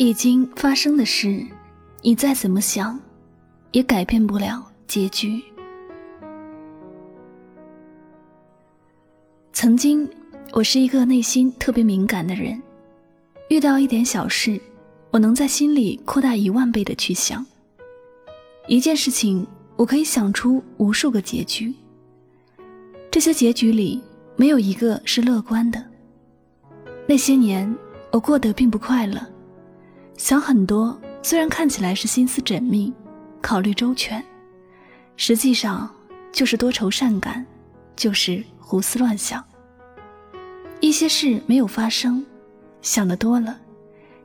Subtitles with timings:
[0.00, 1.44] 已经发生的事，
[2.00, 2.98] 你再怎么想，
[3.72, 5.42] 也改变不了结局。
[9.52, 10.08] 曾经，
[10.52, 12.58] 我是一个内心特别敏感的人，
[13.50, 14.58] 遇到一点小事，
[15.10, 17.44] 我能在心里扩大一万倍的去想。
[18.68, 21.74] 一件事情，我可以想出无数个结局。
[23.10, 24.02] 这些结局里，
[24.34, 25.84] 没有一个是乐观的。
[27.06, 27.76] 那些年，
[28.10, 29.20] 我过得并不快乐。
[30.20, 32.92] 想很多，虽然看起来是心思缜密、
[33.40, 34.22] 考虑周全，
[35.16, 35.90] 实际上
[36.30, 37.44] 就是多愁善感，
[37.96, 39.42] 就是胡思乱想。
[40.78, 42.22] 一些事没有发生，
[42.82, 43.58] 想的多了，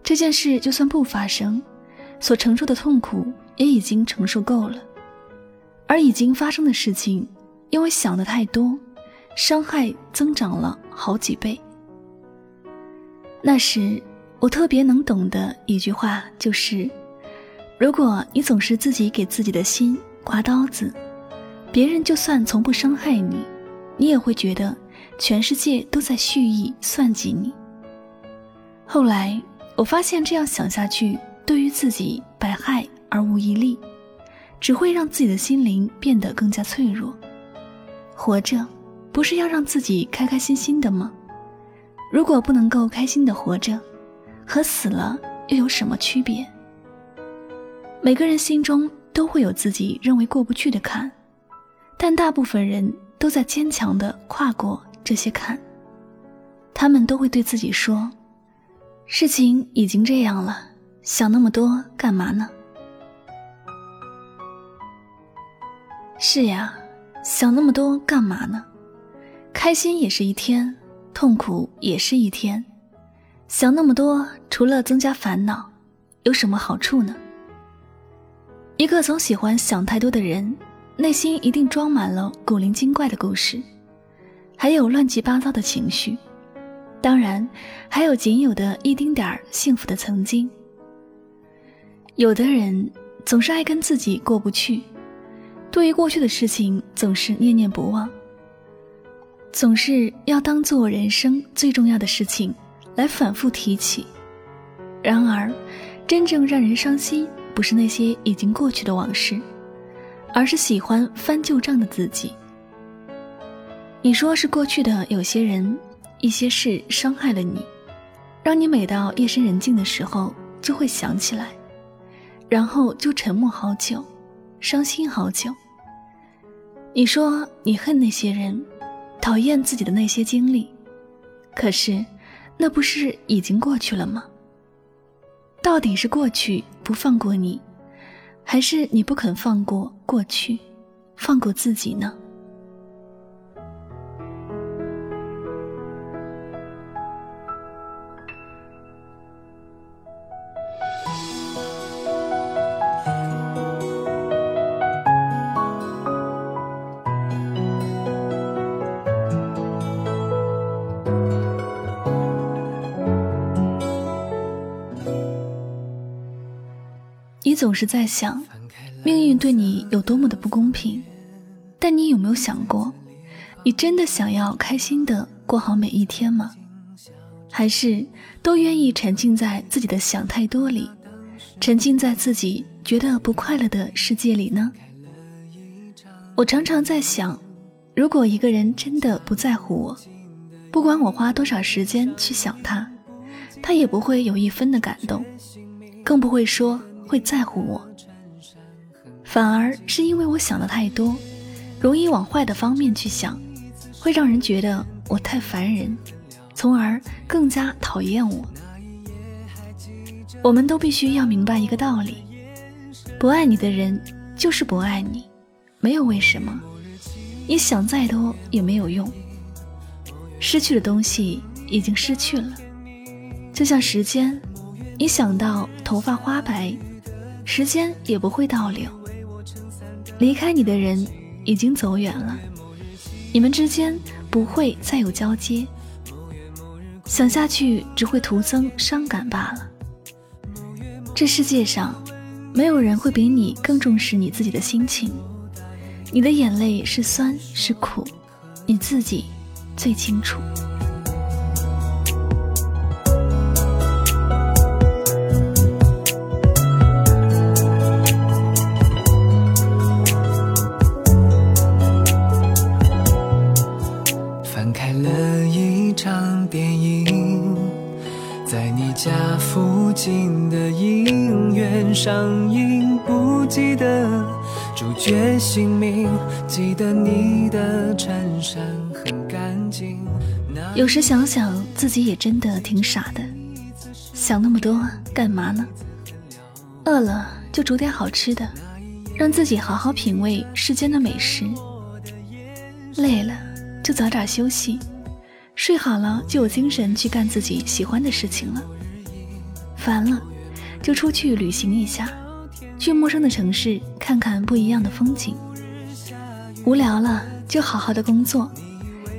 [0.03, 1.63] 这件事就算不发生，
[2.19, 4.75] 所承受的痛苦也已经承受够了。
[5.87, 7.25] 而已经发生的事情，
[7.69, 8.77] 因为想的太多，
[9.37, 11.57] 伤害增长了好几倍。
[13.41, 14.03] 那时。
[14.39, 16.89] 我特别能懂的一句话就是：
[17.79, 20.93] 如果你总是自己给自己的心刮刀子，
[21.71, 23.37] 别人就算从不伤害你，
[23.97, 24.75] 你也会觉得
[25.17, 27.51] 全世界都在蓄意算计你。
[28.85, 29.41] 后来
[29.75, 33.79] 我发现，这样想下去，对于自己百害而无一利，
[34.59, 37.13] 只会让自己的心灵变得更加脆弱。
[38.15, 38.65] 活着，
[39.11, 41.11] 不是要让自己开开心心的吗？
[42.11, 43.79] 如果不能够开心的活着，
[44.45, 46.45] 和死了又有什么区别？
[48.01, 51.11] 每个人心中都会有自己认为过不去的坎，
[51.97, 55.59] 但大部分人都在坚强地跨过这些坎。
[56.73, 58.11] 他们都会对自己说
[59.07, 60.69] ：“事情已经这样了，
[61.01, 62.49] 想那么多干嘛呢？”
[66.19, 66.73] 是呀，
[67.23, 68.63] 想那么多干嘛呢？
[69.53, 70.75] 开心也是一天，
[71.13, 72.63] 痛苦也是一天。
[73.47, 75.69] 想那么多，除了增加烦恼，
[76.23, 77.15] 有什么好处呢？
[78.77, 80.55] 一个总喜欢想太多的人，
[80.97, 83.61] 内心一定装满了古灵精怪的故事，
[84.57, 86.17] 还有乱七八糟的情绪，
[87.01, 87.47] 当然，
[87.87, 90.49] 还有仅有的一丁点儿幸福的曾经。
[92.15, 92.91] 有的人
[93.25, 94.81] 总是爱跟自己过不去，
[95.69, 98.09] 对于过去的事情总是念念不忘，
[99.53, 102.53] 总是要当做人生最重要的事情。
[102.95, 104.07] 来反复提起，
[105.03, 105.51] 然而，
[106.07, 109.37] 真正让人伤心不是那些已经过去的往事，
[110.33, 112.33] 而是喜欢翻旧账的自己。
[114.01, 115.77] 你说是过去的有些人、
[116.21, 117.65] 一些事伤害了你，
[118.41, 121.49] 让你每到夜深人静的时候就会想起来，
[122.47, 124.01] 然后就沉默好久，
[124.61, 125.53] 伤心好久。
[126.93, 128.63] 你说你恨那些人，
[129.21, 130.69] 讨厌自己的那些经历，
[131.53, 132.05] 可是。
[132.57, 134.25] 那不是已经过去了吗？
[135.61, 137.59] 到底是过去不放过你，
[138.43, 140.59] 还是你不肯放过过去，
[141.15, 142.15] 放过自己呢？
[167.55, 168.43] 你总是在想，
[169.01, 171.01] 命运对你有多么的不公平，
[171.79, 172.93] 但你有没有想过，
[173.63, 176.51] 你真的想要开心的过好每一天吗？
[177.49, 178.05] 还是
[178.41, 180.89] 都愿意沉浸在自己的想太多里，
[181.61, 184.69] 沉浸在自己觉得不快乐的世界里呢？
[186.35, 187.39] 我常常在想，
[187.95, 189.97] 如果一个人真的不在乎我，
[190.73, 192.85] 不管我花多少时间去想他，
[193.61, 195.23] 他也不会有一分的感动，
[196.03, 196.77] 更不会说。
[197.07, 197.87] 会在乎我，
[199.23, 201.15] 反而是因为我想的太多，
[201.79, 203.39] 容易往坏的方面去想，
[203.99, 205.95] 会让人觉得我太烦人，
[206.53, 208.45] 从而更加讨厌我。
[210.43, 212.17] 我们都必须要明白一个道理：
[213.19, 213.99] 不爱你的人
[214.35, 215.25] 就是不爱你，
[215.79, 216.59] 没有为什么，
[217.47, 219.11] 你想再多也没有用。
[220.39, 222.53] 失去的东西已经失去了，
[223.53, 224.39] 就像时间，
[224.97, 226.75] 你想到头发花白。
[227.45, 228.89] 时间也不会倒流，
[230.17, 231.07] 离开你的人
[231.45, 232.37] 已经走远了，
[233.31, 233.97] 你们之间
[234.29, 235.65] 不会再有交接。
[237.05, 239.69] 想下去只会徒增伤感罢了。
[241.13, 241.95] 这世界上，
[242.51, 245.13] 没有人会比你更重视你自己的心情。
[246.11, 248.05] 你的眼泪是酸是苦，
[248.65, 249.25] 你自己
[249.77, 250.39] 最清楚。
[271.95, 274.05] 上映，不记得
[274.75, 276.09] 主角姓名，
[276.45, 278.61] 记得你的衬衫
[278.93, 280.05] 很干净。
[280.75, 283.21] 有时想想自己也真的挺傻的，
[284.13, 284.77] 想那么多
[285.13, 285.65] 干嘛呢？
[286.83, 288.45] 饿了就煮点好吃的，
[289.15, 291.45] 让自己好好品味世间的美食。
[292.97, 293.33] 累了
[293.81, 294.77] 就早点休息，
[295.55, 298.61] 睡好了就有精神去干自己喜欢的事情了。
[299.77, 300.21] 烦了。
[300.85, 302.07] 就出去旅行一下，
[302.77, 305.35] 去陌生的城市看看不一样的风景。
[306.63, 308.47] 无聊了就好好的工作，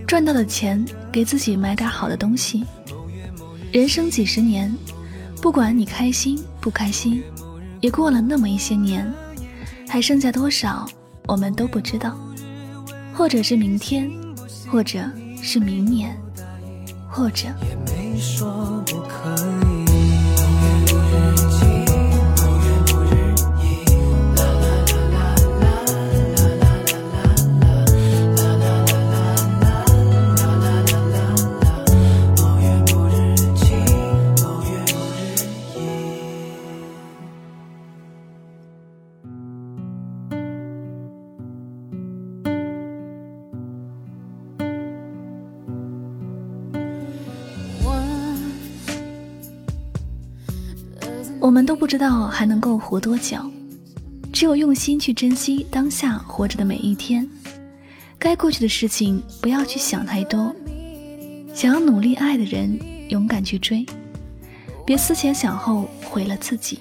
[0.06, 2.62] 赚到的钱给自己买点好的东西。
[3.72, 4.72] 人生几十年，
[5.42, 7.20] 不管你开心不开心，
[7.80, 9.12] 也过了那么一些年，
[9.88, 10.88] 还剩下多少
[11.26, 12.16] 我们都不知道。
[13.12, 14.08] 或者是明天，
[14.70, 15.00] 或者
[15.42, 16.16] 是明年，
[17.10, 17.48] 或者。
[51.40, 53.38] 我们都不知道还能够活多久，
[54.32, 57.28] 只有用心去珍惜当下活着的每一天。
[58.18, 60.54] 该过去的事情不要去想太多，
[61.54, 62.78] 想要努力爱的人
[63.10, 63.84] 勇敢去追，
[64.84, 66.80] 别思前想后毁了自己。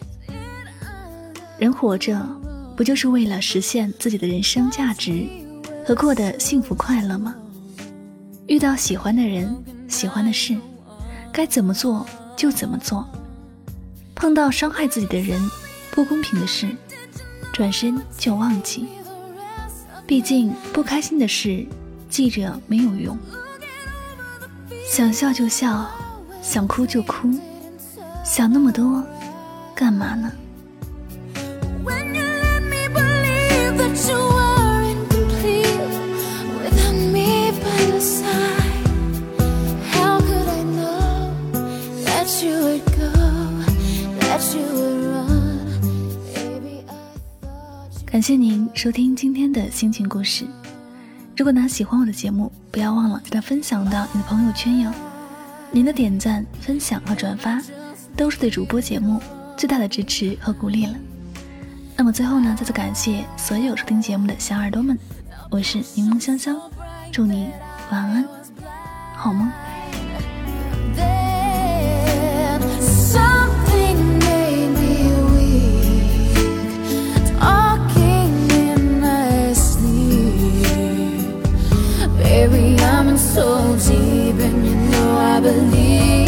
[1.60, 2.20] 人活着
[2.76, 5.26] 不就是为了实现自己的人生价值
[5.86, 7.36] 和过得幸福快乐吗？
[8.48, 9.56] 遇到喜欢的人、
[9.88, 10.58] 喜欢的事，
[11.32, 12.06] 该怎么做
[12.36, 13.08] 就怎么做。
[14.16, 15.40] 碰到伤害自己的人、
[15.92, 16.68] 不公平的事，
[17.54, 18.88] 转身就忘记。
[20.08, 21.66] 毕竟不开心的事
[22.10, 23.18] 记着没有用。
[24.90, 25.90] 想笑就笑，
[26.42, 27.30] 想哭就哭，
[28.24, 29.04] 想那么多
[29.76, 30.32] 干嘛呢？
[48.06, 50.46] 感谢您收听今天的心情故事。
[51.38, 54.92] 如果呢喜欢我的节目，不要忘了将它分享到你的朋友圈哟。
[55.72, 57.62] 您的点赞、分享和转发，
[58.18, 59.22] 都是对主播节目
[59.56, 60.94] 最大的支持和鼓励了。
[61.96, 65.00] 那么最后呢，再次感谢所有收听节目的小耳朵们，
[65.50, 66.60] 我是柠檬香香，
[67.10, 67.48] 祝你
[67.90, 68.28] 晚安，
[69.16, 69.50] 好梦。
[82.48, 86.25] Baby, I'm in so deep and you know I believe.